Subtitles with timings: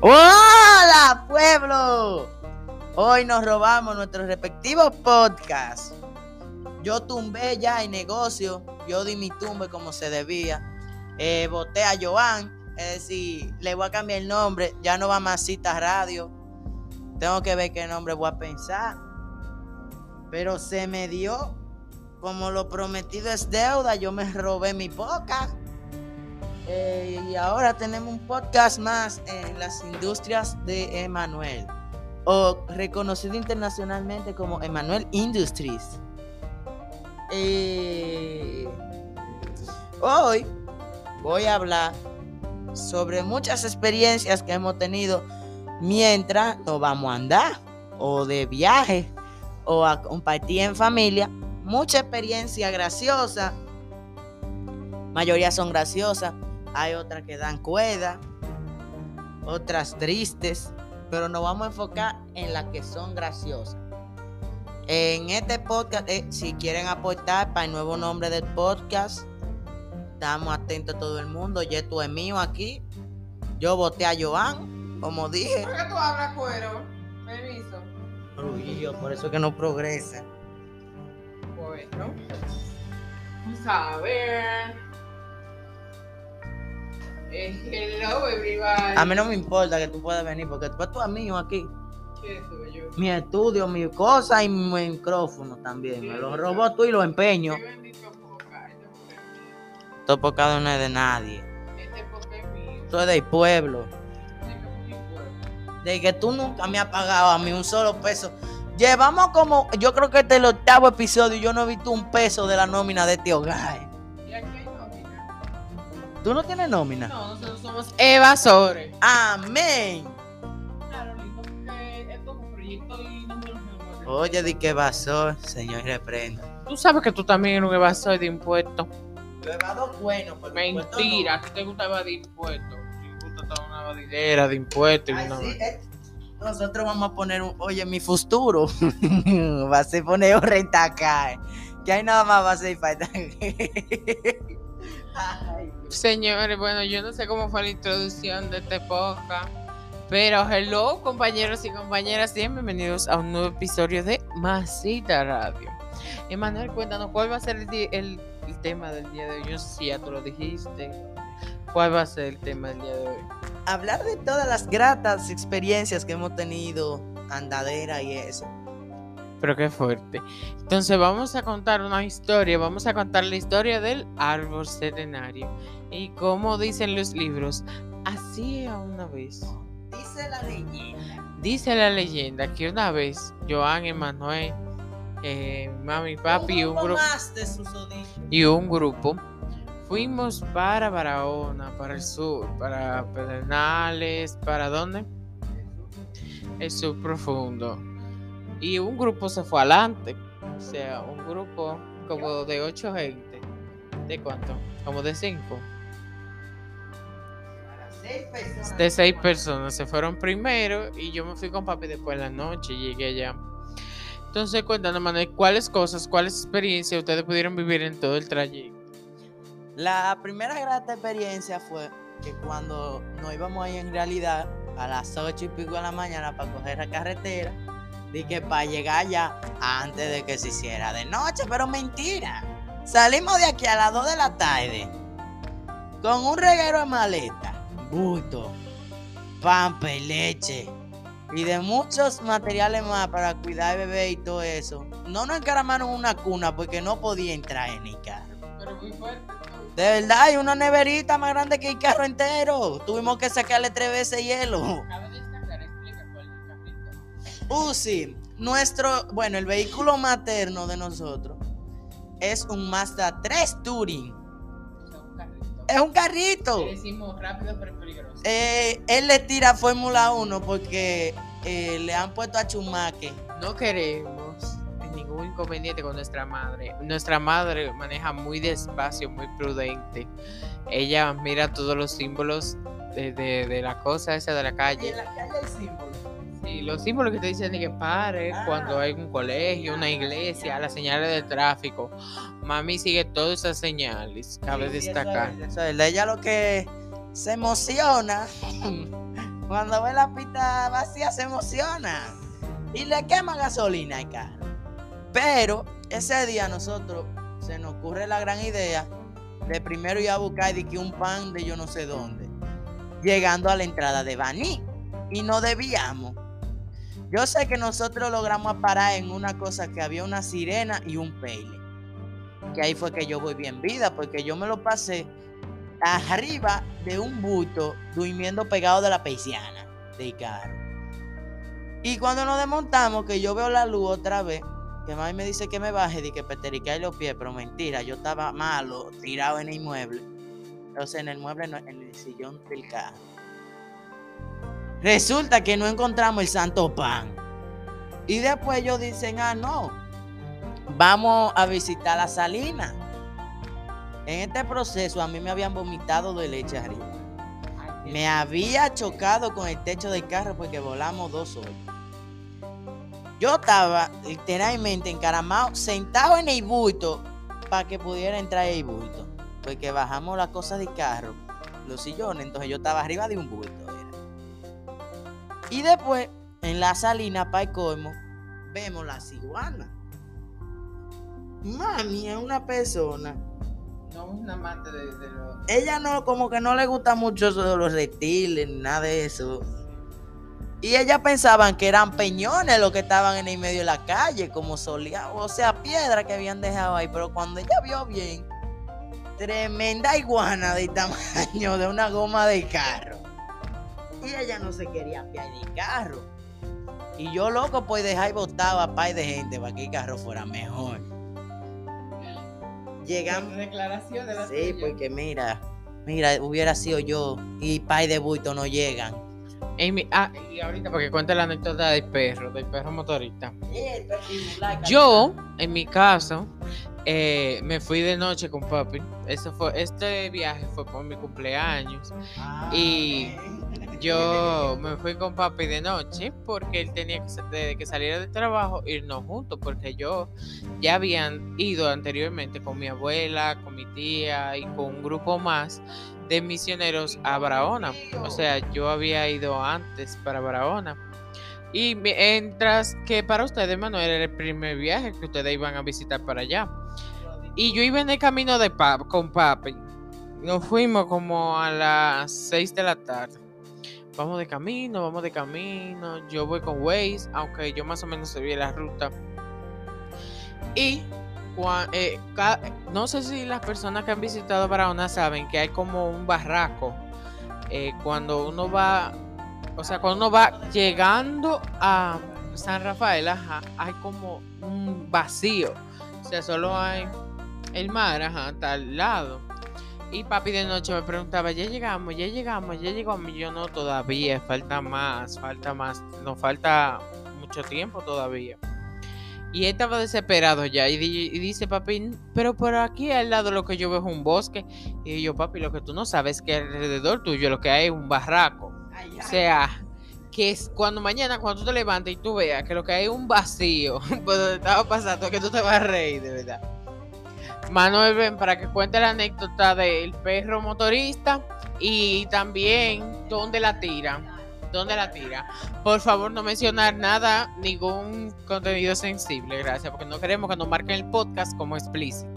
[0.00, 2.28] ¡Hola, pueblo!
[2.94, 5.92] Hoy nos robamos nuestros respectivos podcasts.
[6.84, 10.62] Yo tumbé ya el negocio, yo di mi tumbe como se debía.
[11.18, 15.18] Eh, voté a Joan, es decir, le voy a cambiar el nombre, ya no va
[15.18, 16.30] más cita radio.
[17.18, 18.96] Tengo que ver qué nombre voy a pensar.
[20.30, 21.56] Pero se me dio,
[22.20, 25.56] como lo prometido es deuda, yo me robé mi podcast.
[26.70, 31.66] Eh, y ahora tenemos un podcast más en las industrias de Emanuel,
[32.24, 35.98] o reconocido internacionalmente como Emanuel Industries.
[37.32, 38.68] Eh,
[40.02, 40.44] hoy
[41.22, 41.94] voy a hablar
[42.74, 45.24] sobre muchas experiencias que hemos tenido
[45.80, 47.52] mientras nos vamos a andar,
[47.98, 49.10] o de viaje,
[49.64, 51.28] o a compartir en familia.
[51.64, 53.54] Mucha experiencia graciosa,
[55.14, 56.34] mayoría son graciosas
[56.74, 58.18] hay otras que dan cuerda,
[59.44, 60.72] otras tristes,
[61.10, 63.76] pero nos vamos a enfocar en las que son graciosas.
[64.86, 69.26] En este podcast, eh, si quieren aportar para el nuevo nombre del podcast,
[70.14, 71.62] estamos atentos a todo el mundo.
[71.62, 72.82] Yeto es mío aquí.
[73.58, 75.62] Yo voté a Joan, como dije.
[75.62, 76.82] ¿Por qué tú hablas cuero?
[77.26, 77.82] Permiso.
[78.80, 80.22] Yo, por eso es que no progresa.
[81.56, 82.14] Bueno.
[83.44, 84.87] Vamos a ver.
[87.30, 88.96] Eh, hello, everybody.
[88.96, 91.68] A mí no me importa que tú puedas venir, porque tú tú es mío aquí.
[92.22, 92.84] ¿Qué soy yo?
[92.96, 96.00] Mi estudio, mi cosa y mi micrófono también.
[96.00, 97.56] Me lo robó tú y lo empeño.
[100.34, 101.44] Cada no es de nadie.
[101.76, 102.82] Este es mío.
[102.84, 103.86] Esto es del pueblo.
[105.84, 108.32] De que tú nunca me has pagado a mí un solo peso.
[108.78, 111.90] Llevamos como, yo creo que este es el octavo episodio y yo no he visto
[111.90, 113.87] un peso de la nómina de este hogar.
[116.24, 117.08] ¿Tú no tienes nómina?
[117.08, 118.94] No, nosotros somos evasores.
[119.00, 120.04] Amén.
[120.90, 126.42] Claro, porque esto es un proyecto y no hemos- Oye, di que pasó, señor, reprenda.
[126.68, 128.86] Tú sabes que tú también eres un evasor de impuestos.
[129.44, 132.78] Lo he dado bueno, pero Mentira, a ti te gusta evadir impuestos.
[133.20, 135.10] Te gusta toda una evadidera de impuestos.
[135.14, 135.80] y Ay, una- sí, eh,
[136.40, 138.66] Nosotros vamos a poner un, oye, mi futuro
[139.72, 141.38] va a ser poner un rentacar.
[141.84, 143.08] Que hay nada más va a ser falta.
[145.88, 149.48] Señores, bueno, yo no sé cómo fue la introducción de este podcast,
[150.08, 155.70] pero hello compañeros y compañeras, y bienvenidos a un nuevo episodio de Masita Radio.
[156.30, 159.50] Emanuel, cuéntanos cuál va a ser el, di- el- el tema del día de hoy.
[159.50, 160.90] Yo si ya tú lo dijiste.
[161.72, 163.16] ¿Cuál va a ser el tema del día de hoy?
[163.66, 168.46] hablar de todas las gratas experiencias que hemos tenido, andadera y eso.
[169.40, 170.20] Pero qué fuerte.
[170.58, 175.48] Entonces vamos a contar una historia, vamos a contar la historia del árbol centenario.
[175.90, 177.64] Y como dicen los libros,
[178.04, 179.46] así a una vez.
[179.90, 181.36] Dice la leyenda.
[181.40, 184.52] Dice la leyenda que una vez Joan, Emanuel,
[185.22, 187.00] eh, mami, papi y un, grupo,
[188.30, 189.16] y un grupo
[189.88, 195.04] fuimos para Barahona, para el sur, para Pedernales, ¿para dónde?
[196.58, 197.78] El sur profundo.
[198.60, 200.16] Y un grupo se fue adelante.
[200.56, 203.40] O sea, un grupo como de ocho gente.
[204.06, 204.56] ¿De cuánto?
[204.84, 205.58] Como de cinco.
[208.78, 212.30] De seis personas se fueron primero y yo me fui con papi después en la
[212.30, 213.36] noche y llegué allá.
[214.26, 218.78] Entonces, cuéntanos, Manuel, ¿cuáles cosas, cuáles experiencias ustedes pudieron vivir en todo el trayecto?
[219.76, 221.88] La primera grata experiencia fue
[222.22, 226.36] que cuando nos íbamos ahí en realidad a las ocho y pico de la mañana
[226.36, 227.52] para coger la carretera,
[228.12, 232.42] di que para llegar allá antes de que se hiciera de noche, pero mentira.
[232.84, 234.88] Salimos de aquí a las 2 de la tarde
[236.02, 237.52] con un reguero de maleta,
[237.90, 238.52] bulto,
[239.42, 240.68] pampa y leche
[241.34, 244.86] y de muchos materiales más para cuidar al bebé y todo eso.
[245.06, 248.26] No nos encaramaron una cuna porque no podía entrar en el carro.
[248.58, 249.20] Pero muy fuerte.
[249.76, 252.80] De verdad, hay una neverita más grande que el carro entero.
[252.84, 254.82] Tuvimos que sacarle tres veces hielo.
[257.74, 258.16] Sí.
[258.38, 261.36] Nuestro, bueno, el vehículo materno de nosotros
[262.20, 264.14] es un Mazda 3 Touring.
[265.68, 266.58] Es un carrito.
[266.64, 268.16] Le decimos rápido pero peligroso.
[268.24, 271.14] Eh, él le tira Fórmula 1 porque
[271.44, 273.12] eh, le han puesto a Chumaque.
[273.42, 274.56] No queremos
[274.94, 276.74] ningún inconveniente con nuestra madre.
[276.80, 280.08] Nuestra madre maneja muy despacio, muy prudente.
[280.70, 282.56] Ella mira todos los símbolos
[282.94, 284.92] de, de- de la cosa esa de la calle.
[284.96, 285.87] la calle hay símbolos.
[286.58, 288.42] Y los símbolos que te dicen de que pare Ah.
[288.46, 291.88] cuando hay un colegio, una iglesia, las señales de tráfico.
[292.42, 295.30] Mami sigue todas esas señales, cabe Sí, sí, eso destacar.
[295.40, 295.78] es- eso es.
[295.78, 296.66] Ella lo que
[297.12, 298.26] se emociona
[299.48, 302.02] cuando ve la pista vacía se emociona
[302.74, 304.46] y le quema gasolina al carro.
[305.12, 307.04] Pero ese día a nosotros
[307.40, 308.84] se nos ocurre la gran idea
[309.48, 312.28] de primero ir a buscar de que un pan de yo no sé dónde,
[313.02, 314.60] llegando a la entrada de Baní
[315.10, 316.14] y no debíamos.
[317.10, 321.12] Yo sé que nosotros logramos parar en una cosa que había una sirena y un
[321.20, 321.58] peile
[322.54, 325.06] que ahí fue que yo voy bien vida, porque yo me lo pasé
[325.80, 329.66] arriba de un bulto, durmiendo pegado de la persiana
[329.96, 330.54] del carro.
[331.82, 334.40] Y cuando nos desmontamos, que yo veo la luz otra vez,
[334.86, 337.94] que mami me dice que me baje, de que peteriqué los pies, pero mentira, yo
[337.94, 340.02] estaba malo, tirado en el mueble.
[340.68, 342.96] Entonces en el mueble, en el sillón del carro.
[344.82, 347.14] Resulta que no encontramos el santo pan.
[348.06, 349.72] Y después ellos dicen, ah, no,
[350.76, 352.74] vamos a visitar la salina.
[354.06, 356.86] En este proceso a mí me habían vomitado de leche arriba.
[357.84, 361.52] Me había chocado con el techo del carro porque volamos dos horas.
[363.20, 367.02] Yo estaba literalmente encaramado, sentado en el bulto
[367.50, 369.06] para que pudiera entrar el bulto.
[369.42, 371.14] Porque bajamos las cosas del carro,
[371.66, 373.67] los sillones, entonces yo estaba arriba de un bulto.
[375.50, 376.10] Y después,
[376.42, 377.92] en la salina, para el colmo,
[378.52, 379.74] vemos la ciguana.
[381.42, 383.14] Mami es una persona.
[383.94, 385.36] No es un amante de, de los...
[385.48, 389.04] Ella no, como que no le gusta mucho eso de los reptiles, ni nada de
[389.06, 389.40] eso.
[390.60, 394.28] Y ellas pensaban que eran peñones los que estaban en el medio de la calle,
[394.30, 396.88] como solía, o sea, piedra que habían dejado ahí.
[396.88, 398.26] Pero cuando ella vio bien,
[399.16, 402.97] tremenda iguana de tamaño de una goma de carro.
[404.02, 406.02] Y ella no se quería fiar del carro.
[406.98, 410.26] Y yo loco pues dejar botado a par de gente para que el carro fuera
[410.26, 410.80] mejor.
[412.84, 413.36] Llegamos.
[413.36, 415.40] Declaración de la Sí, porque mira,
[415.86, 418.94] mira, hubiera sido yo y pay de bulto no llegan.
[419.60, 423.32] Amy, ah, y ahorita porque cuenta la anécdota del perro, del perro motorista.
[424.64, 426.26] Yo, en mi caso,
[426.84, 428.80] eh, me fui de noche con papi.
[429.06, 431.92] Eso fue, este viaje fue por mi cumpleaños.
[432.52, 433.10] y
[433.80, 437.98] Yo me fui con papi de noche porque él tenía que, sa- de que salir
[438.00, 440.08] del trabajo, irnos juntos, porque yo
[440.60, 445.62] ya habían ido anteriormente con mi abuela, con mi tía y con un grupo más
[446.08, 447.72] de misioneros a Barahona.
[448.02, 450.76] O sea, yo había ido antes para Barahona.
[451.52, 456.04] Y mientras que para ustedes, Manuel, era el primer viaje que ustedes iban a visitar
[456.04, 456.48] para allá.
[457.36, 459.54] Y yo iba en el camino de pap con papi.
[460.20, 463.14] Nos fuimos como a las 6 de la tarde.
[463.98, 466.08] Vamos de camino, vamos de camino.
[466.08, 468.92] Yo voy con Waze, aunque yo más o menos sabía la ruta.
[470.54, 470.84] Y
[471.72, 471.98] eh,
[472.72, 476.72] no sé si las personas que han visitado Barahona saben que hay como un barraco.
[477.50, 478.92] eh, cuando uno va,
[479.56, 481.98] o sea, cuando uno va llegando a
[482.34, 485.54] San Rafael, ajá, hay como un vacío.
[486.04, 486.86] O sea, solo hay
[487.52, 489.20] el mar, ajá, está al lado.
[489.90, 493.10] Y papi de noche me preguntaba, ya llegamos, ya llegamos, ya llegamos.
[493.10, 496.78] Y yo no, todavía, falta más, falta más, nos falta
[497.20, 498.36] mucho tiempo todavía.
[499.32, 503.30] Y él estaba desesperado ya y, di- y dice, papi, pero por aquí al lado
[503.30, 504.44] lo que yo veo es un bosque.
[504.84, 507.66] Y yo, papi, lo que tú no sabes es que alrededor tuyo lo que hay
[507.66, 508.52] es un barraco.
[508.98, 509.62] O sea,
[510.10, 512.84] que es cuando mañana, cuando tú te levantes y tú veas que lo que hay
[512.84, 516.40] es un vacío, pues donde estaba pasando, que tú te vas a reír, de verdad.
[517.50, 521.20] Manuel, ven para que cuente la anécdota del perro motorista
[521.58, 524.00] y también dónde la tira.
[524.52, 525.26] ¿Dónde la tira?
[525.62, 530.70] Por favor, no mencionar nada, ningún contenido sensible, gracias, porque no queremos que nos marquen
[530.70, 532.08] el podcast como explícito.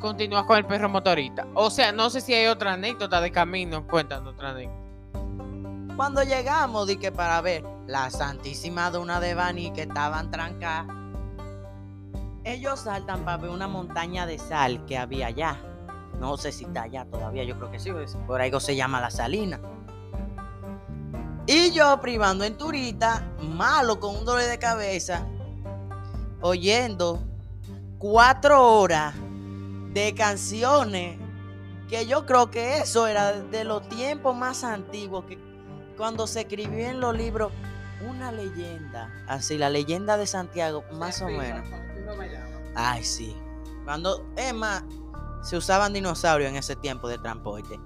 [0.00, 1.46] Continúa con el perro motorista.
[1.54, 3.86] O sea, no sé si hay otra anécdota de camino.
[3.86, 4.80] Cuéntanos otra anécdota.
[5.94, 10.86] Cuando llegamos, di que para ver la Santísima Duna de Bani que estaban trancadas,
[12.52, 15.60] ellos saltan para ver una montaña de sal que había allá.
[16.18, 19.00] No sé si está allá todavía, yo creo que sí, pues, por algo se llama
[19.00, 19.60] la salina.
[21.46, 25.26] Y yo privando en turista, malo con un dolor de cabeza,
[26.42, 27.22] oyendo
[27.98, 29.14] cuatro horas
[29.92, 31.18] de canciones
[31.88, 35.38] que yo creo que eso era de los tiempos más antiguos, que
[35.96, 37.52] cuando se escribió en los libros
[38.08, 41.66] una leyenda, así, la leyenda de Santiago, más o menos.
[42.74, 43.36] Ay, sí.
[43.84, 44.84] Cuando, es más,
[45.42, 47.78] se usaban dinosaurios en ese tiempo de transporte.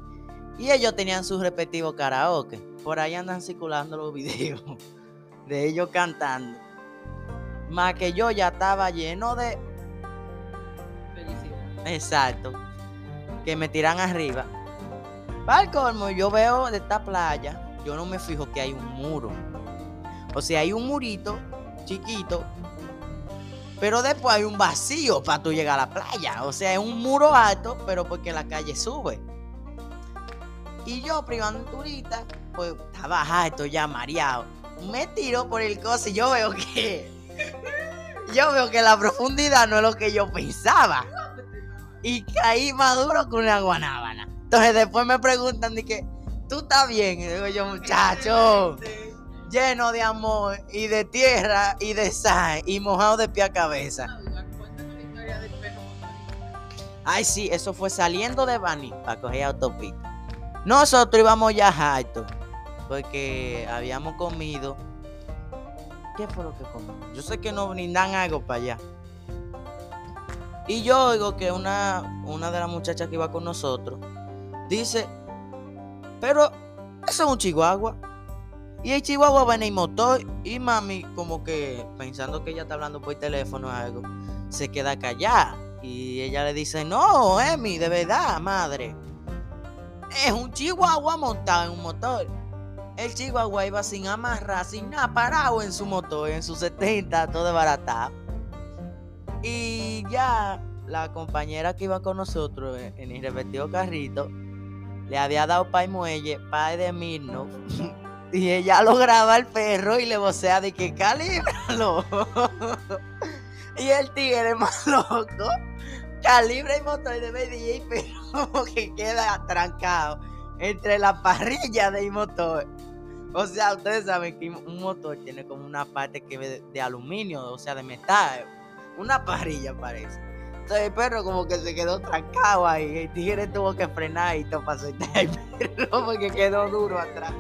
[0.59, 2.59] Y ellos tenían sus respectivos karaoke.
[2.83, 4.63] Por ahí andan circulando los videos
[5.47, 6.59] de ellos cantando.
[7.71, 9.59] Más que yo ya estaba lleno de.
[11.87, 12.53] Exacto.
[13.45, 14.47] Que me tiran arriba.
[15.45, 17.61] Para el colmo, yo veo de esta playa.
[17.85, 19.31] Yo no me fijo que hay un muro.
[20.35, 21.39] O sea, hay un murito
[21.85, 22.45] chiquito.
[23.85, 26.45] Pero después hay un vacío para tú llegar a la playa.
[26.45, 29.21] O sea, es un muro alto, pero porque la calle sube.
[30.87, 32.25] Y yo, privando turista,
[32.55, 34.47] pues estaba alto ya mareado.
[34.91, 37.13] Me tiro por el coso y yo veo que.
[38.33, 41.05] Yo veo que la profundidad no es lo que yo pensaba.
[42.03, 44.27] Y caí más duro que una guanábana.
[44.45, 46.07] Entonces después me preguntan de
[46.49, 47.21] ¿tú estás bien?
[47.21, 48.79] Y digo yo, muchacho,
[49.55, 54.19] lleno de amor y de tierra y de sal y mojado de pie a cabeza.
[57.05, 60.11] Ay, sí, eso fue saliendo de Bani para coger autopista.
[60.65, 62.27] Nosotros íbamos ya alto
[62.89, 64.77] porque habíamos comido.
[66.17, 67.15] ¿Qué fue lo que comimos?
[67.15, 68.79] Yo sé que nos brindan algo para allá.
[70.67, 74.01] Y yo oigo que una, una de las muchachas que iba con nosotros
[74.69, 75.07] dice,
[76.21, 76.51] pero
[77.07, 77.95] eso es un chihuahua.
[78.85, 83.01] Y el chihuahua en el motor y mami como que pensando que ella está hablando
[83.01, 84.03] por teléfono o algo,
[84.51, 85.57] se queda callada.
[85.83, 88.95] Y ella le dice, no, Emi, de verdad, madre.
[90.27, 92.27] Es un chihuahua montado en un motor.
[92.99, 97.47] El chihuahua iba sin amarrar, sin nada, parado en su motor, en su 70, todo
[97.47, 98.13] desbaratado.
[99.43, 104.29] Y ya la compañera que iba con nosotros en, el respectivo carrito
[105.09, 107.47] le había dado pa' y muelle, pa' de Mirno.
[108.35, 112.05] y ella lo graba al perro y le vocea de que calíbralo.
[113.79, 115.49] y el tigre más loco
[116.21, 120.19] calibra el motor de DJ, pero como que queda trancado
[120.59, 122.67] entre la parrilla del motor.
[123.35, 127.53] O sea, ustedes saben que un motor tiene como una parte que de, de aluminio,
[127.53, 128.47] o sea, de metal.
[128.97, 130.21] Una parrilla parece.
[130.65, 133.01] Entonces el perro como que se quedó trancado ahí.
[133.01, 135.29] El tigre tuvo que frenar y soltar el
[135.59, 137.35] perro porque quedó duro atrás.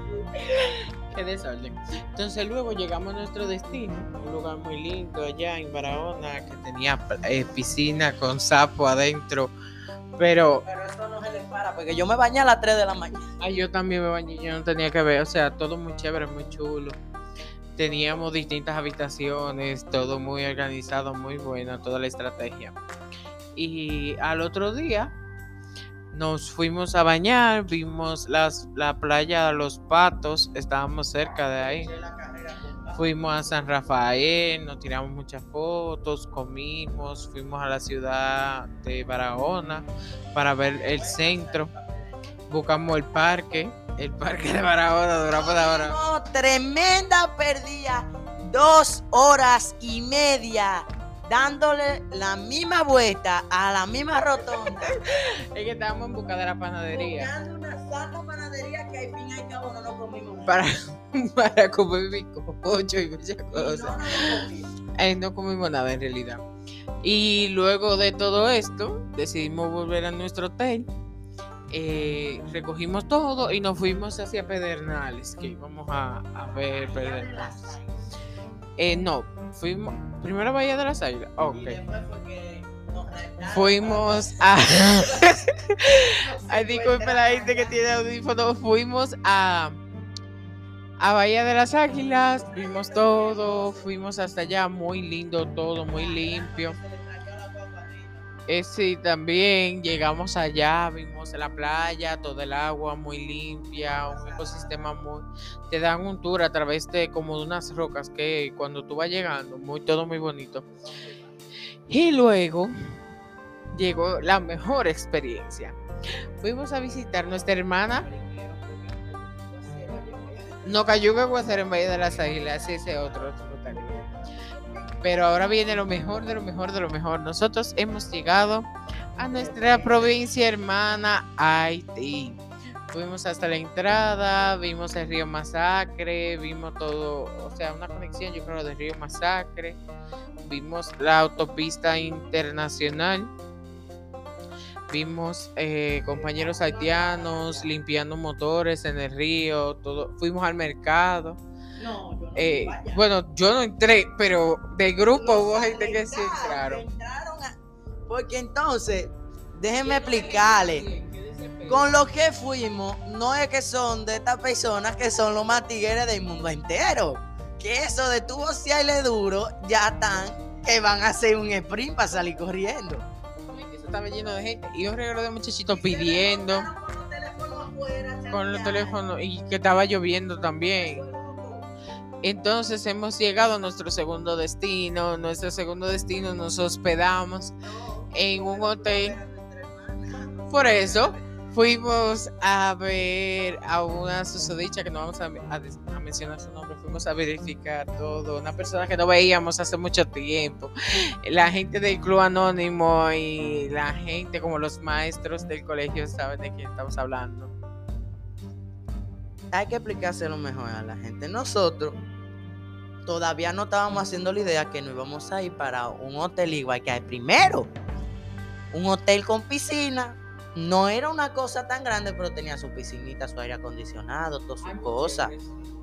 [1.16, 1.74] Qué desorden.
[2.10, 3.94] Entonces luego llegamos a nuestro destino,
[4.26, 9.48] un lugar muy lindo allá en Barahona que tenía eh, piscina con sapo adentro.
[10.18, 12.84] Pero Pero eso no se le para porque yo me bañé a las 3 de
[12.84, 13.24] la mañana.
[13.40, 16.26] ay, yo también me bañé, yo no tenía que ver, o sea, todo muy chévere,
[16.26, 16.92] muy chulo.
[17.76, 22.72] Teníamos distintas habitaciones, todo muy organizado, muy bueno, toda la estrategia.
[23.56, 25.12] Y al otro día
[26.16, 31.86] nos fuimos a bañar, vimos las, la playa Los Patos, estábamos cerca de ahí.
[32.96, 39.82] Fuimos a San Rafael, nos tiramos muchas fotos, comimos, fuimos a la ciudad de Barahona
[40.32, 41.68] para ver el centro.
[42.52, 43.68] Buscamos el parque,
[43.98, 45.88] el parque de Barahona, duramos Barahona.
[45.88, 48.08] No, tremenda perdida.
[48.52, 50.84] Dos horas y media
[51.28, 54.80] dándole la misma vuelta a la misma rotonda.
[55.54, 59.28] Es que estábamos en busca de la panadería Buscando una santa panadería que al fin
[59.28, 60.44] y al cabo no nos comimos.
[60.46, 60.66] para,
[61.34, 63.96] para comer y muchas Y no cosas.
[64.98, 66.38] Eh, no comimos nada en realidad.
[67.02, 70.86] Y luego de todo esto, decidimos volver a nuestro hotel.
[71.72, 77.80] eh, recogimos todo y nos fuimos hacia Pedernales, que íbamos a, a ver Pedernales.
[78.76, 81.30] Eh, no, fuimos primero a Bahía de las Águilas.
[81.36, 81.56] Ok.
[81.56, 82.62] Y después fue que
[82.92, 83.54] nos retaron.
[83.54, 84.56] Fuimos a.
[86.48, 88.58] Ay, disculpe la gente que tiene audífonos.
[88.58, 89.70] Fuimos a.
[90.98, 92.46] A Bahía de las Águilas.
[92.54, 93.72] Vimos todo.
[93.72, 94.68] Fuimos hasta allá.
[94.68, 96.72] Muy lindo todo, muy limpio.
[98.62, 105.22] Sí, también llegamos allá, vimos la playa, todo el agua muy limpia, un ecosistema muy...
[105.70, 109.08] Te dan un tour a través de como de unas rocas que cuando tú vas
[109.08, 110.62] llegando, muy, todo muy bonito.
[111.88, 112.68] Y luego
[113.78, 115.74] llegó la mejor experiencia.
[116.40, 118.04] Fuimos a visitar nuestra hermana
[120.66, 123.32] no cayó un aguacero en Valle de las Águilas, ese otro.
[125.04, 127.20] Pero ahora viene lo mejor de lo mejor de lo mejor.
[127.20, 128.64] Nosotros hemos llegado
[129.18, 132.34] a nuestra provincia hermana Haití.
[132.88, 138.46] Fuimos hasta la entrada, vimos el río Masacre, vimos todo, o sea, una conexión yo
[138.46, 139.76] creo del río Masacre.
[140.48, 143.28] Vimos la autopista internacional.
[144.90, 150.16] vimos eh, compañeros haitianos limpiando motores en el río, todo.
[150.18, 151.36] Fuimos al mercado.
[151.84, 156.06] No, yo no Eh, bueno, yo no entré, pero del grupo Los hubo gente que
[156.06, 156.92] sí entraron, entraron.
[156.92, 157.56] entraron a-
[158.08, 159.08] Porque entonces,
[159.60, 161.04] déjenme explicarle.
[161.68, 165.66] Con lo que fuimos, no es que son de estas personas que son los más
[165.66, 167.14] tigres del mundo entero.
[167.58, 168.38] Que eso de tu
[168.84, 172.96] le duro, ya están que van a hacer un sprint para salir corriendo.
[173.74, 174.68] Eso estaba lleno de gente.
[174.74, 176.62] Y un regalo de muchachitos pidiendo
[178.30, 181.00] con los teléfonos y que estaba lloviendo también.
[182.24, 185.18] Entonces hemos llegado a nuestro segundo destino.
[185.18, 187.52] Nuestro segundo destino nos hospedamos
[188.14, 189.14] en un hotel.
[190.50, 191.12] Por eso
[191.52, 195.28] fuimos a ver a una susodicha que no vamos a,
[196.00, 196.74] mencionar su nombre.
[196.76, 198.40] Fuimos a verificar todo.
[198.40, 200.70] Una persona que no veíamos hace mucho tiempo.
[201.30, 206.54] La gente del club anónimo y la gente como los maestros del colegio saben de
[206.54, 207.50] quién estamos hablando.
[209.52, 211.28] Hay que explicárselo mejor a la gente.
[211.28, 211.92] Nosotros
[213.04, 216.82] todavía no estábamos haciendo la idea que nos íbamos a ir para un hotel igual
[216.82, 217.66] que hay primero.
[218.72, 220.16] Un hotel con piscina.
[220.56, 224.80] No era una cosa tan grande, pero tenía su piscinita, su aire acondicionado, todas sus
[224.80, 225.30] cosas.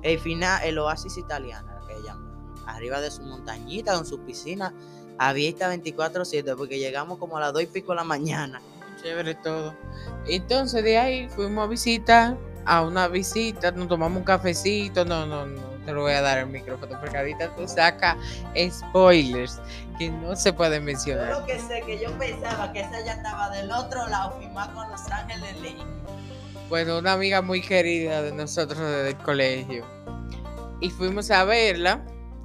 [0.02, 2.32] El final, el oasis italiano, era que llaman.
[2.66, 4.72] Arriba de su montañita, con su piscina,
[5.18, 8.62] abierta 24-7, porque llegamos como a las 2 y pico de la mañana.
[9.02, 9.74] Chévere todo.
[10.26, 15.04] Entonces de ahí fuimos a visitar, a una visita, nos tomamos un cafecito.
[15.04, 18.16] No, no, no, te lo voy a dar el micrófono porque ahorita tú sacas
[18.70, 19.60] spoilers
[19.98, 21.30] que no se pueden mencionar.
[21.30, 24.90] Yo que sé que yo pensaba que esa ya estaba del otro lado, firmada con
[24.90, 25.76] Los Ángeles Ley.
[26.68, 29.84] Bueno, una amiga muy querida de nosotros desde el colegio.
[30.80, 32.02] Y fuimos a verla.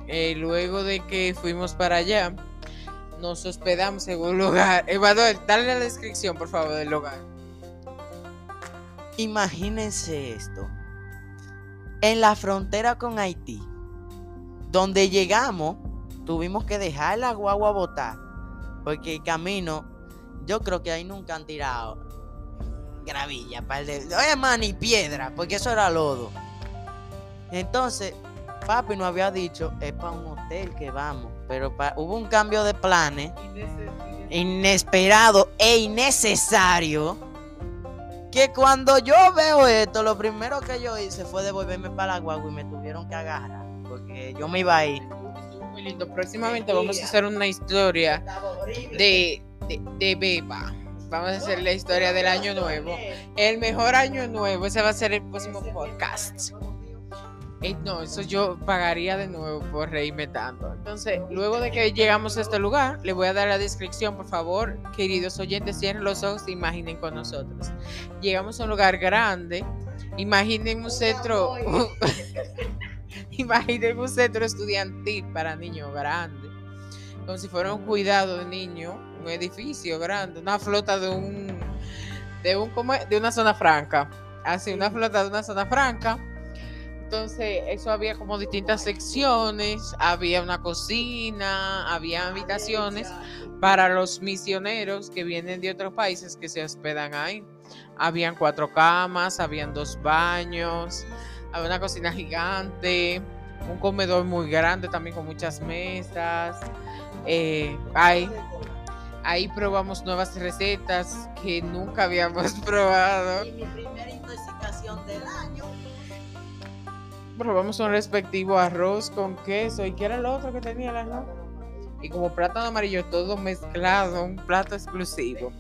[0.08, 2.34] eh, luego de que fuimos para allá,
[3.20, 4.86] nos hospedamos en un lugar.
[4.88, 7.18] Emanuel, dale la descripción, por favor, del lugar.
[9.18, 10.68] Imagínense esto.
[12.02, 13.62] En la frontera con Haití,
[14.72, 15.78] donde llegamos,
[16.26, 18.18] tuvimos que dejar la guagua botar.
[18.84, 19.86] Porque el camino,
[20.46, 22.00] yo creo que ahí nunca han tirado
[23.06, 23.98] gravilla, par de.
[24.16, 26.30] Oye, man, ni piedra, porque eso era lodo.
[27.52, 28.14] Entonces,
[28.66, 31.32] papi nos había dicho, es para un hotel que vamos.
[31.48, 33.32] Pero pa- hubo un cambio de planes
[34.30, 37.18] inesperado e innecesario.
[38.38, 42.52] Que cuando yo veo esto, lo primero que yo hice fue devolverme para la guagua
[42.52, 43.66] y me tuvieron que agarrar.
[43.90, 45.02] Porque yo me iba a ir.
[45.72, 46.08] Muy lindo.
[46.14, 48.24] Próximamente vamos a hacer una historia
[48.96, 50.72] de, de, de Beba.
[51.10, 52.96] Vamos a hacer la historia del año nuevo.
[53.38, 54.68] El mejor año nuevo.
[54.68, 56.52] Ese va a ser el próximo podcast.
[57.62, 60.72] Eh, no, eso yo pagaría de nuevo por reírme tanto.
[60.74, 64.28] Entonces, luego de que llegamos a este lugar, le voy a dar la descripción, por
[64.28, 67.72] favor, queridos oyentes, cierren los ojos e imaginen con nosotros.
[68.22, 69.66] Llegamos a un lugar grande,
[70.18, 71.56] imaginen un centro,
[73.32, 76.48] imaginen un centro estudiantil para niños grande,
[77.26, 81.48] como si fuera un cuidado de niños, un edificio grande, una flota de un,
[82.44, 82.72] de un,
[83.10, 84.12] de una zona franca,
[84.46, 86.20] así, una flota de una zona franca.
[87.08, 93.10] Entonces, eso había como distintas secciones, había una cocina, había habitaciones
[93.62, 97.46] para los misioneros que vienen de otros países que se hospedan ahí.
[97.98, 101.06] Habían cuatro camas, habían dos baños,
[101.54, 103.22] había una cocina gigante,
[103.72, 106.58] un comedor muy grande también con muchas mesas.
[107.26, 108.30] Eh, ahí,
[109.24, 113.46] ahí probamos nuevas recetas que nunca habíamos probado.
[113.46, 115.57] Y mi primera intoxicación del año.
[117.38, 121.26] Probamos un respectivo arroz con queso y que era lo otro que tenía el arroz.
[122.02, 125.52] Y como plátano amarillo todo mezclado, un plato exclusivo.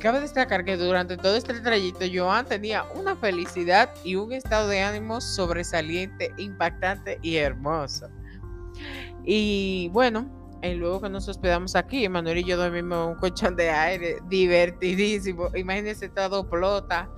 [0.00, 4.80] Cabe destacar que durante todo este trayecto Joan tenía una felicidad y un estado de
[4.80, 8.08] ánimo sobresaliente, impactante y hermoso.
[9.24, 13.56] Y bueno, eh, luego que nos hospedamos aquí, Manuel y yo dormimos en un colchón
[13.56, 15.48] de aire divertidísimo.
[15.54, 17.08] Imagínense todo plota,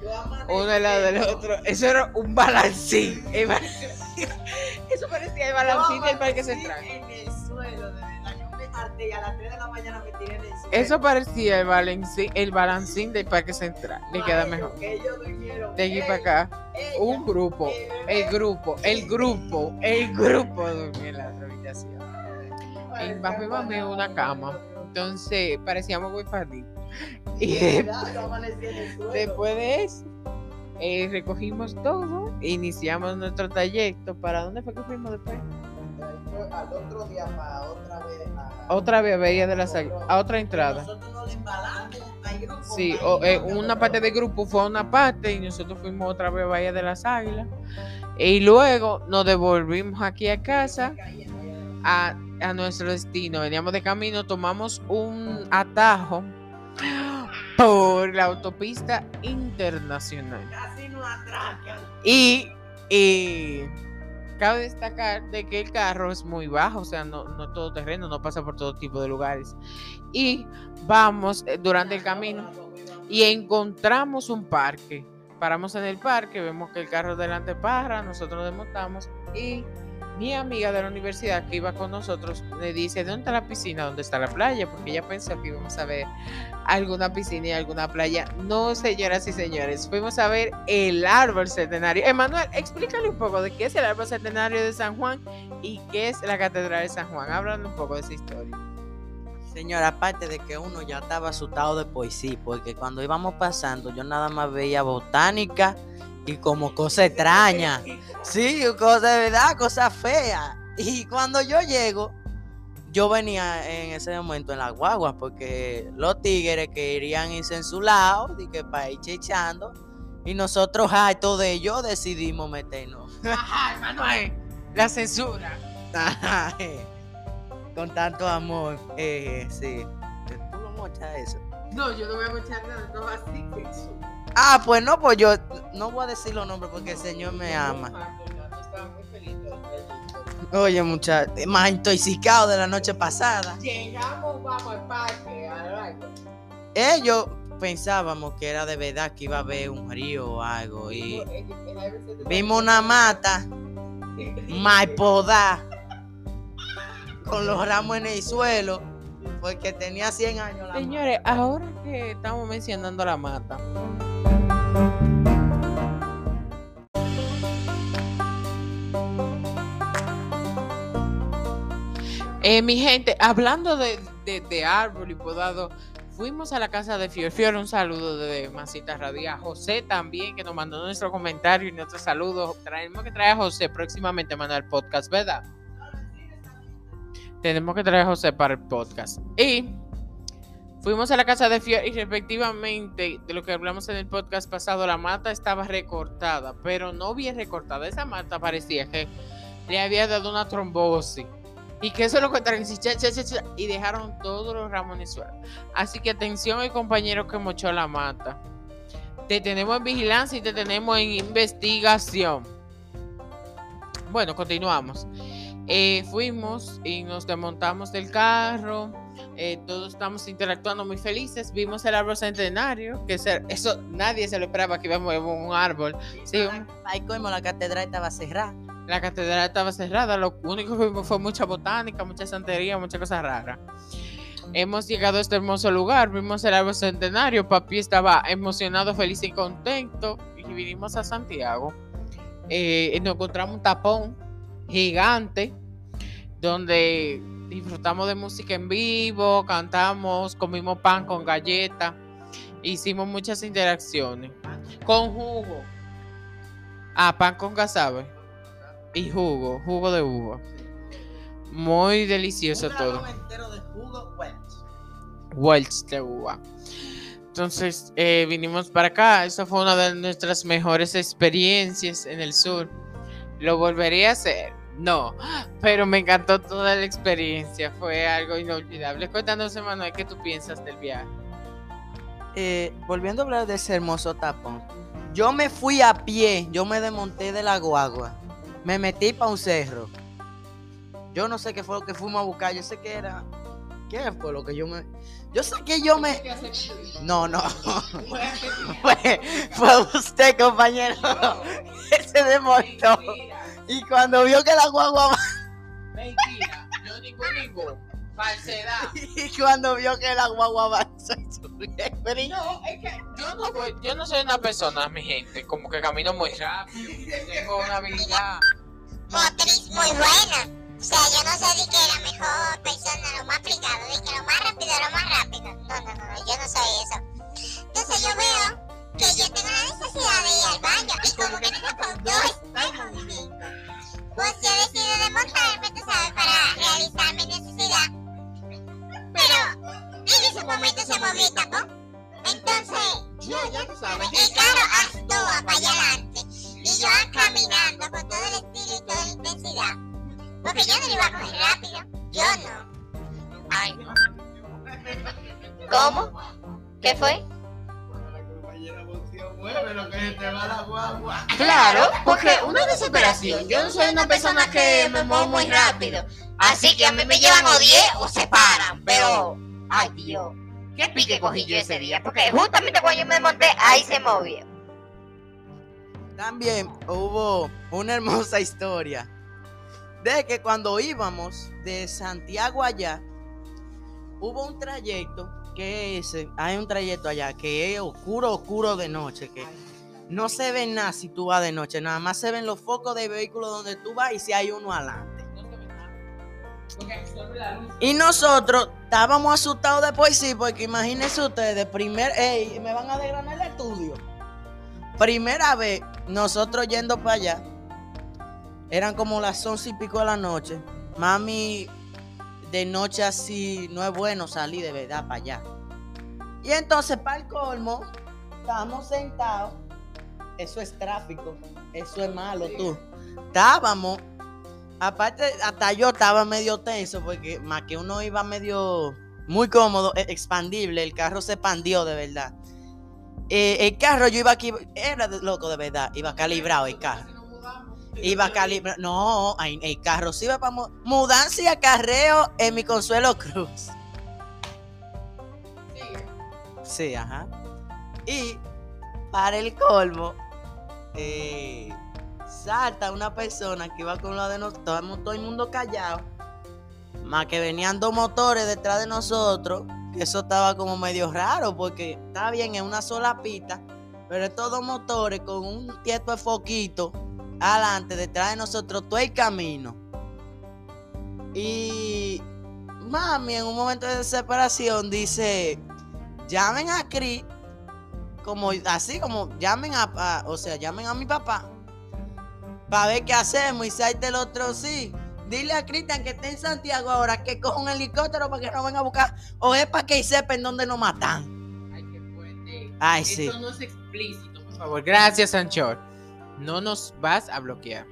[0.48, 1.56] uno al lado del otro.
[1.64, 3.24] Eso era un balancín.
[3.34, 6.84] Eso parecía el balancín del Parque Central.
[6.84, 10.36] En el suelo, yo me harté y a las 3 de la mañana me tiré
[10.36, 10.68] en el suelo.
[10.70, 14.00] Eso parecía el balancín, el balancín del Parque Central.
[14.12, 14.74] Le queda mejor.
[14.76, 15.74] Que ellos durmieron.
[15.74, 16.70] De aquí para acá.
[16.74, 17.70] Ella, Un grupo,
[18.06, 21.32] el grupo, el grupo, el grupo durmió en la
[23.02, 23.42] habitación.
[23.42, 24.58] Y fuimos en una cama.
[24.88, 26.66] Entonces parecíamos muy suelo.
[29.12, 30.04] después de eso,
[30.80, 34.14] eh, recogimos todo e iniciamos nuestro trayecto.
[34.14, 35.38] ¿Para dónde fue que fuimos después?
[36.50, 38.20] Al otro día para otra vez.
[38.36, 40.84] a- Otra vez a Bahía de la Sal- a otra entrada.
[42.76, 46.30] Sí, o, eh, una parte del grupo fue a una parte y nosotros fuimos otra
[46.30, 47.46] vez a Bahía de las Águilas.
[48.18, 50.94] Y luego nos devolvimos aquí a casa
[51.84, 53.40] a, a nuestro destino.
[53.40, 56.22] Veníamos de camino, tomamos un atajo
[57.56, 60.48] por la autopista internacional.
[60.50, 61.78] Casi no atracan.
[62.04, 62.48] Y,
[62.88, 63.62] y
[64.38, 68.08] cabe destacar de que el carro es muy bajo, o sea, no, no todo terreno,
[68.08, 69.54] no pasa por todo tipo de lugares.
[70.12, 70.46] Y
[70.86, 72.50] vamos eh, durante el camino
[73.08, 75.06] y encontramos un parque.
[75.38, 79.64] Paramos en el parque, vemos que el carro delante para, nosotros nos desmontamos y
[80.18, 83.84] mi amiga de la universidad que iba con nosotros le dice, ¿dónde está la piscina?
[83.84, 84.70] ¿Dónde está la playa?
[84.70, 86.06] Porque ella pensó que íbamos a ver
[86.66, 88.26] alguna piscina y alguna playa.
[88.38, 92.04] No, señoras y señores, fuimos a ver el árbol centenario.
[92.04, 95.20] Emanuel, explícale un poco de qué es el árbol centenario de San Juan
[95.62, 97.30] y qué es la catedral de San Juan.
[97.30, 98.58] Háblame un poco de esa historia.
[99.52, 104.02] Señora, aparte de que uno ya estaba asustado de poesía, porque cuando íbamos pasando yo
[104.02, 105.76] nada más veía botánica
[106.26, 107.82] y como cosa extraña.
[108.22, 110.56] Sí, cosa de verdad, cosa fea.
[110.76, 112.12] Y cuando yo llego,
[112.92, 117.80] yo venía en ese momento en la guagua, porque los tigres querían irse en su
[117.80, 119.72] lado, y que para ir chechando,
[120.24, 123.10] y nosotros hartos de ellos decidimos meternos.
[123.24, 124.32] Ajá, Emanuel,
[124.74, 125.58] la censura.
[127.74, 129.84] Con tanto amor, eh, sí.
[130.52, 131.38] Tú lo mochas eso.
[131.72, 133.90] No, yo no voy a escuchar nada, no así que eso.
[134.34, 135.34] Ah, pues no, pues yo
[135.74, 138.18] no voy a decir los nombres porque el Señor me ama.
[138.60, 140.62] Estaba muy feliz de verlo.
[140.62, 143.56] Oye, muchacho, más intoxicado de la noche pasada.
[143.58, 145.50] Llegamos, vamos al parque.
[146.74, 147.26] Ellos
[147.60, 151.22] pensábamos que era de verdad que iba a haber un río o algo y
[152.26, 153.46] vimos una mata
[154.48, 155.62] mal podada
[157.24, 158.82] con los ramos en el suelo
[159.40, 160.78] porque tenía 100 años la mata.
[160.80, 163.58] Señores, ahora que estamos mencionando la mata.
[172.42, 175.70] Eh, mi gente, hablando de, de- de árbol y podado,
[176.16, 177.30] fuimos a la casa de Fior.
[177.30, 179.38] Fior, un saludo de Masita Radia.
[179.38, 182.56] José también, que nos mandó nuestro comentario y nuestro saludo.
[182.64, 185.44] Tenemos que traer a José próximamente, mandar el podcast, ¿verdad?
[187.42, 189.20] Tenemos que traer a José para el podcast.
[189.36, 189.68] Y
[190.82, 194.50] fuimos a la casa de Fior y respectivamente, de lo que hablamos en el podcast
[194.50, 197.86] pasado, la mata estaba recortada, pero no bien recortada.
[197.88, 199.08] Esa mata parecía que
[199.68, 201.26] le había dado una trombosis.
[201.80, 202.62] Y que eso lo contaron
[203.56, 205.32] y dejaron todos los ramos en el.
[205.74, 208.38] Así que atención al compañero que mochó la mata.
[209.26, 212.44] Te tenemos en vigilancia y te tenemos en investigación.
[214.12, 215.08] Bueno, continuamos.
[215.66, 219.01] Eh, fuimos y nos desmontamos del carro.
[219.36, 221.52] Eh, todos estamos interactuando muy felices.
[221.52, 225.96] Vimos el árbol centenario, que eso nadie se lo esperaba que íbamos a un árbol.
[226.24, 228.54] Sí, un- Ahí como la catedral estaba cerrada.
[228.86, 233.22] la catedral estaba cerrada, lo único que vimos fue mucha botánica, mucha santería, muchas cosas
[233.22, 233.58] raras.
[234.54, 239.30] Hemos llegado a este hermoso lugar, vimos el árbol centenario, papi estaba emocionado, feliz y
[239.30, 241.72] contento y vinimos a Santiago.
[242.48, 244.16] Eh, nos encontramos un tapón
[244.68, 245.54] gigante
[246.40, 247.22] donde
[247.52, 251.94] disfrutamos de música en vivo, cantamos, comimos pan con galleta,
[252.62, 254.32] hicimos muchas interacciones
[254.84, 255.62] con jugo.
[256.94, 258.06] Ah, pan con casabe
[258.94, 260.40] y jugo, jugo de uva.
[261.50, 263.06] Muy delicioso Un todo.
[263.06, 265.34] entero de jugo Welch.
[265.34, 266.38] Welch de uva.
[267.26, 269.24] Entonces eh, vinimos para acá.
[269.24, 272.68] Esa fue una de nuestras mejores experiencias en el sur.
[273.40, 274.61] ¿Lo volvería a hacer?
[274.78, 275.14] No,
[275.60, 277.70] pero me encantó toda la experiencia.
[277.78, 279.08] Fue algo inolvidable.
[279.08, 281.06] Cuéntanos, Emanuel, ¿qué tú piensas del viaje?
[282.34, 284.62] Eh, volviendo a hablar de ese hermoso tapón.
[285.12, 288.14] Yo me fui a pie, yo me desmonté de la guagua.
[288.64, 289.90] Me metí para un cerro.
[291.12, 292.54] Yo no sé qué fue lo que fuimos a buscar.
[292.54, 293.22] Yo sé que era.
[293.90, 294.84] ¿Qué fue lo que yo me.?
[295.34, 296.22] Yo sé que yo me.
[297.02, 297.40] No, no.
[298.82, 300.96] fue, usted, compañero.
[302.06, 302.98] Se desmontó.
[303.72, 305.16] Y cuando vio que la guagua.
[305.94, 307.92] Mentira, yo ningún ningún.
[308.16, 308.90] Falsedad.
[308.94, 311.68] Y cuando vio que la guagua avanzó y subió.
[312.28, 315.80] No, es que yo no, voy- yo no soy una persona, mi gente, como que
[315.80, 316.90] camino muy rápido,
[317.32, 318.38] tengo una habilidad.
[319.10, 320.62] motriz muy buena.
[320.78, 324.18] O sea, yo no sé de que la mejor persona, lo más aplicado, de que
[324.18, 325.54] lo más rápido, lo más rápido.
[325.54, 327.62] No, no, no, yo no soy eso.
[327.62, 331.50] Entonces yo veo que yo tengo la necesidad de ir al baño y como que
[331.52, 331.58] no
[332.04, 333.46] yo estoy movimiento.
[334.14, 337.88] Pues yo decido desmontarme, tú sabes, para realizar mi necesidad.
[339.12, 339.38] Pero
[340.00, 341.68] en ese momento se movió el.
[342.24, 343.04] Entonces,
[343.66, 344.08] tú sabes.
[344.12, 346.20] Y claro, actúa para allá adelante.
[346.56, 349.76] Y yo caminando con todo el estilo y toda la intensidad.
[350.42, 351.80] Porque yo no lo iba a coger rápido.
[352.12, 352.72] Yo no.
[353.50, 353.94] Ay, no.
[355.70, 356.12] ¿Cómo?
[356.80, 357.24] ¿Qué fue?
[361.36, 363.48] Claro, porque una desesperación.
[363.48, 366.04] Yo no soy una persona que me muevo muy rápido.
[366.38, 368.82] Así que a mí me llevan o 10 o se paran.
[368.84, 369.38] Pero,
[369.70, 370.32] ay Dios,
[370.76, 372.02] qué pique cogí yo ese día.
[372.02, 374.44] Porque justamente cuando yo me monté, ahí se movió.
[376.16, 379.08] También hubo una hermosa historia
[380.04, 383.02] de que cuando íbamos de Santiago allá,
[384.20, 389.30] hubo un trayecto que es, hay un trayecto allá que es oscuro, oscuro de noche,
[389.30, 389.44] que
[390.08, 392.94] no se ve nada si tú vas de noche, nada más se ven los focos
[392.94, 395.22] de vehículos donde tú vas y si hay uno adelante.
[397.80, 403.40] Y nosotros estábamos asustados después, sí, porque imagínense ustedes, primer, ey, me van a desgranar
[403.40, 403.94] el estudio.
[404.98, 407.42] Primera vez, nosotros yendo para allá,
[408.70, 410.60] eran como las once y pico de la noche.
[410.96, 411.68] Mami,
[412.52, 415.42] de noche así, no es bueno salir de verdad para allá.
[416.44, 417.80] Y entonces, para el colmo,
[418.40, 419.54] estábamos sentados.
[420.38, 421.36] Eso es tráfico,
[421.72, 422.76] eso es malo, tú.
[423.26, 423.98] Estábamos
[424.84, 428.92] Aparte, hasta yo estaba medio tenso porque más que uno iba medio
[429.28, 432.34] muy cómodo, e- expandible, el carro se expandió de verdad.
[433.28, 437.21] Eh, el carro yo iba aquí, era de- loco de verdad, iba calibrado el carro.
[437.96, 443.68] Iba calibrado, no, el carro sí iba para mudanza y acarreo en mi Consuelo Cruz.
[446.62, 447.26] Sí, ajá.
[448.06, 448.38] Y
[449.10, 450.14] para el colmo,
[450.94, 451.72] eh,
[452.26, 456.00] salta una persona que iba con la de nosotros, todo el mundo callado,
[457.04, 459.64] más que venían dos motores detrás de nosotros,
[459.96, 463.60] eso estaba como medio raro, porque está bien, es una sola pista,
[464.08, 466.92] pero estos dos motores con un tieto de foquito
[467.42, 469.76] adelante, detrás de nosotros, todo el camino.
[471.34, 472.20] Y
[472.88, 475.58] mami, en un momento de desesperación, dice:
[476.28, 477.24] llamen a Cris,
[478.24, 481.48] como así como llamen a, a- o sea, llamen a mi papá
[482.68, 484.92] para ver qué hacemos y salte el otro sí.
[485.28, 488.62] Dile a Cristian que está en Santiago ahora que coja un helicóptero para que no
[488.64, 489.14] venga a buscar.
[489.38, 491.70] O es para que sepan dónde nos matan.
[491.74, 492.74] Ay, qué fuerte.
[492.78, 493.26] Ay, sí.
[493.28, 494.82] Eso no es explícito, por favor.
[494.82, 495.78] Gracias, Anchor.
[496.42, 497.86] No nos vas a bloquear.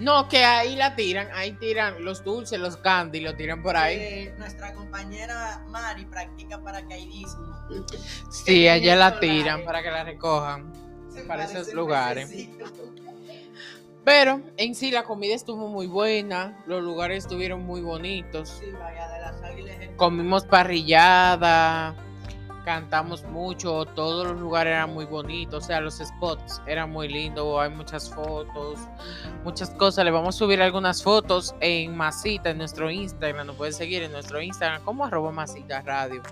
[0.00, 3.96] No, que ahí la tiran, ahí tiran los dulces, los candy, lo tiran por ahí.
[4.00, 7.54] Eh, nuestra compañera Mari practica paracaidismo.
[8.30, 10.72] Sí, allá la tiran para que la recojan.
[11.12, 12.32] Se para esos lugares.
[14.04, 18.48] Pero en sí la comida estuvo muy buena, los lugares estuvieron muy bonitos.
[18.60, 21.94] Sí, vaya, de las águilas en- Comimos parrillada,
[22.64, 27.60] cantamos mucho, todos los lugares eran muy bonitos, o sea, los spots eran muy lindos,
[27.60, 28.78] hay muchas fotos,
[29.44, 30.04] muchas cosas.
[30.04, 34.12] Le vamos a subir algunas fotos en Masita, en nuestro Instagram, nos pueden seguir en
[34.12, 36.22] nuestro Instagram como arroba Masita Radio.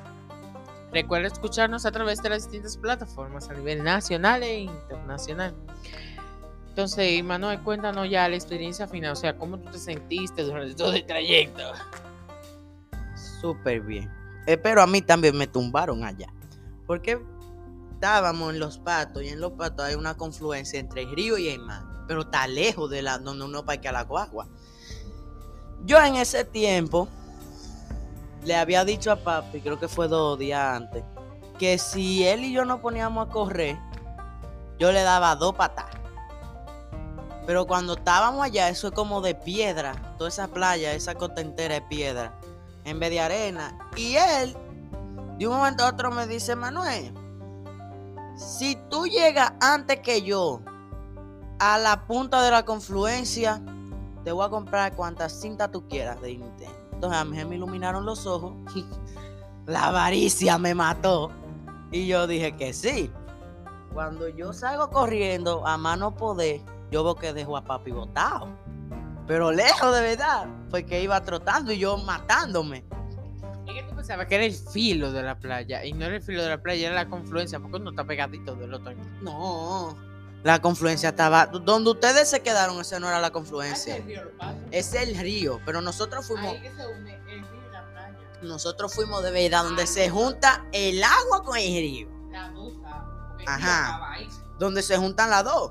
[0.93, 5.55] Recuerda escucharnos a través de las distintas plataformas a nivel nacional e internacional.
[6.69, 10.93] Entonces, Manuel, cuéntanos ya la experiencia final, o sea, cómo tú te sentiste durante todo
[10.95, 11.73] el trayecto.
[13.41, 14.20] Súper bien.
[14.45, 16.33] Pero a mí también me tumbaron allá.
[16.87, 17.21] Porque
[17.93, 21.49] estábamos en los patos y en los patos hay una confluencia entre el río y
[21.49, 21.83] el mar.
[22.09, 24.49] Pero está lejos de la donde uno parquea la guagua.
[25.85, 27.09] Yo en ese tiempo
[28.45, 31.05] le había dicho a papi, creo que fue dos días antes,
[31.59, 33.79] que si él y yo nos poníamos a correr,
[34.79, 35.87] yo le daba dos patas.
[37.47, 40.15] Pero cuando estábamos allá, eso es como de piedra.
[40.19, 42.40] Toda esa playa, esa costa entera es piedra
[42.91, 43.79] en vez de arena.
[43.97, 44.57] Y él,
[45.39, 47.15] de un momento a otro, me dice, Manuel,
[48.37, 50.61] si tú llegas antes que yo
[51.59, 53.63] a la punta de la confluencia,
[54.25, 56.75] te voy a comprar cuantas cintas tú quieras de Nintendo.
[56.93, 58.55] Entonces a mí me iluminaron los ojos.
[59.67, 61.31] la avaricia me mató.
[61.93, 63.11] Y yo dije que sí.
[63.95, 68.49] Cuando yo salgo corriendo a mano poder, yo veo que dejo a papi botado.
[69.31, 72.85] Pero lejos de verdad, porque iba trotando y yo matándome.
[73.65, 76.23] Es que tú pensabas que era el filo de la playa y no era el
[76.23, 78.93] filo de la playa, era la confluencia, porque uno está pegadito del otro.
[79.23, 79.97] No,
[80.43, 81.47] la confluencia estaba.
[81.47, 84.03] Donde ustedes se quedaron, esa no era la confluencia.
[84.73, 86.47] Es el río, pero nosotros fuimos.
[86.47, 88.19] Ahí que se une el río y la playa.
[88.43, 92.09] Nosotros fuimos de verdad donde se junta el agua con el río.
[92.33, 92.81] La el río
[93.47, 94.17] Ajá.
[94.59, 95.71] Donde se juntan las dos.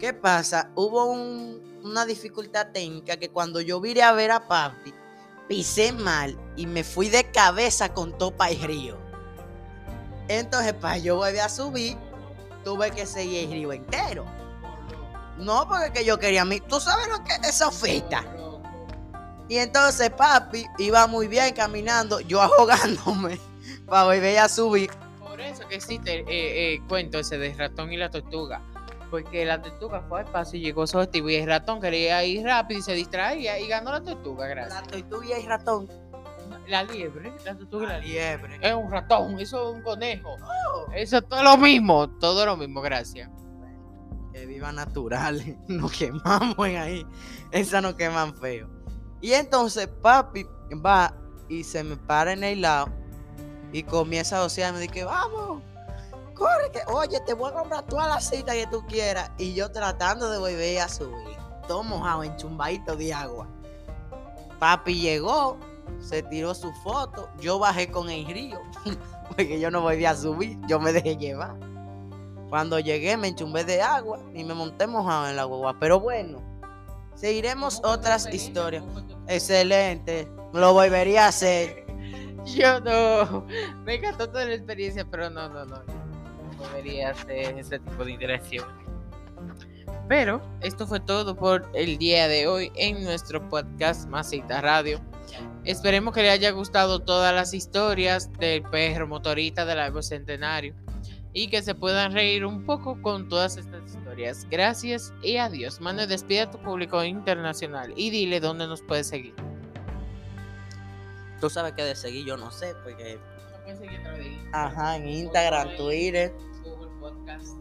[0.00, 0.72] ¿Qué pasa?
[0.74, 4.92] Hubo un- una dificultad técnica que cuando yo vine a ver a papi,
[5.48, 8.98] pisé mal y me fui de cabeza con topa y río.
[10.28, 11.96] Entonces, para yo volver a subir,
[12.64, 14.26] tuve que seguir el río entero.
[15.38, 16.60] No, porque que yo quería mí.
[16.60, 18.24] ¿Tú sabes lo que es esa oferta?
[19.48, 23.38] Y entonces papi iba muy bien caminando, yo ahogándome
[23.86, 24.90] para volver a subir.
[25.20, 26.24] Por eso que existe eh,
[26.74, 28.60] eh, cuento ese de ratón y la tortuga.
[29.10, 31.30] Porque la tortuga fue al paso y llegó su objetivo.
[31.30, 34.88] Y el ratón quería ir rápido y se distraía y ganó la tortuga, La gracias.
[34.88, 35.88] tortuga y el ratón.
[36.68, 38.58] La liebre, la tortuga y la liebre.
[38.60, 40.30] Es un ratón, eso es un conejo.
[40.94, 43.30] Eso es todo lo mismo, todo lo mismo, gracias.
[44.32, 45.40] Que viva natural.
[45.68, 47.06] Nos quemamos en ahí.
[47.52, 48.68] Esas nos queman feo.
[49.20, 50.44] Y entonces papi
[50.84, 51.14] va
[51.48, 52.88] y se me para en el lado
[53.72, 54.72] y comienza a docear.
[54.74, 55.62] Me dice, vamos,
[56.36, 59.32] corre, que oye, te voy a comprar toda la cita que tú quieras.
[59.38, 61.36] Y yo tratando de volver a subir.
[61.66, 63.48] Todo mojado, enchumbadito de agua.
[64.60, 65.58] Papi llegó,
[65.98, 67.28] se tiró su foto.
[67.40, 68.60] Yo bajé con el río.
[69.28, 70.58] Porque yo no volví a subir.
[70.68, 71.56] Yo me dejé llevar.
[72.48, 75.76] Cuando llegué me enchumbé de agua y me monté mojado en la guagua.
[75.80, 76.40] Pero bueno,
[77.14, 78.84] seguiremos otras historias.
[79.26, 80.30] Excelente.
[80.52, 81.84] Lo volvería a hacer.
[82.44, 83.44] Yo no.
[83.84, 86.05] Me encantó toda la experiencia, pero no, no, no.
[86.68, 88.66] Debería hacer ese tipo de interacción.
[90.08, 95.00] Pero esto fue todo por el día de hoy en nuestro podcast Masita Radio.
[95.64, 100.74] Esperemos que les haya gustado todas las historias del perro motorista del árbol centenario
[101.32, 104.46] y que se puedan reír un poco con todas estas historias.
[104.48, 105.80] Gracias y adiós.
[105.80, 109.34] Mano, despide a tu público internacional y dile dónde nos puedes seguir.
[111.40, 113.18] Tú sabes que de seguir yo no sé, porque.
[113.66, 114.00] Seguir
[114.52, 116.32] Ajá, en Instagram, Twitter.
[117.26, 117.56] Podcast.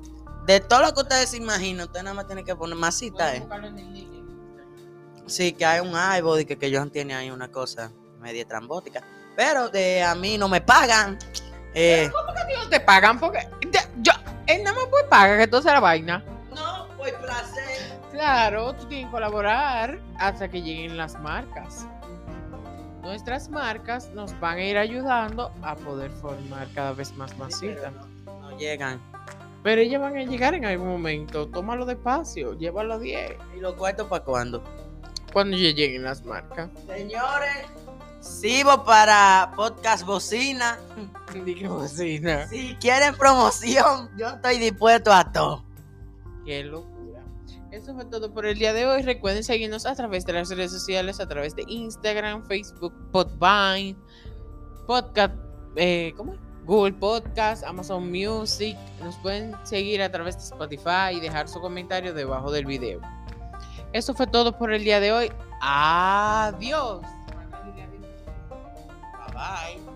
[0.46, 3.44] De todo lo que ustedes se imaginan, usted nada más tiene que poner masita, ¿eh?
[5.26, 9.02] Sí, que hay un iBody y que, que Johan tiene ahí una cosa media trambótica.
[9.36, 11.18] Pero de a mí no me pagan.
[11.74, 13.20] Eh, ¿Cómo que a ti no te pagan?
[13.20, 13.50] Porque
[14.02, 14.14] yo,
[14.46, 16.24] él nada más puede pagar que todo sea la vaina.
[16.54, 18.00] no, por placer.
[18.12, 21.88] Claro, tú tienes que colaborar hasta que lleguen las marcas.
[23.02, 27.92] Nuestras marcas nos van a ir ayudando a poder formar cada vez más masitas.
[28.26, 29.02] No, no llegan.
[29.66, 31.48] Pero ellas van a llegar en algún momento.
[31.48, 33.32] Tómalo despacio, llévalo a 10.
[33.58, 34.64] ¿Y los cuartos para cuándo?
[35.34, 36.70] Cuando ya lleguen las marcas.
[36.86, 37.66] Señores,
[38.20, 40.78] sirvo para podcast bocina.
[41.46, 42.48] Dije bocina.
[42.48, 45.66] Si quieren promoción, yo estoy dispuesto a todo.
[46.46, 47.24] Qué locura.
[47.72, 49.02] Eso fue todo por el día de hoy.
[49.02, 53.96] Recuerden seguirnos a través de las redes sociales, a través de Instagram, Facebook, Podvine,
[54.86, 55.34] Podcast,
[55.76, 56.45] eh, ¿cómo es?
[56.66, 58.76] Google Podcast, Amazon Music.
[59.04, 63.00] Nos pueden seguir a través de Spotify y dejar su comentario debajo del video.
[63.94, 65.32] Eso fue todo por el día de hoy.
[65.62, 67.02] Adiós.
[69.34, 69.96] Bye bye.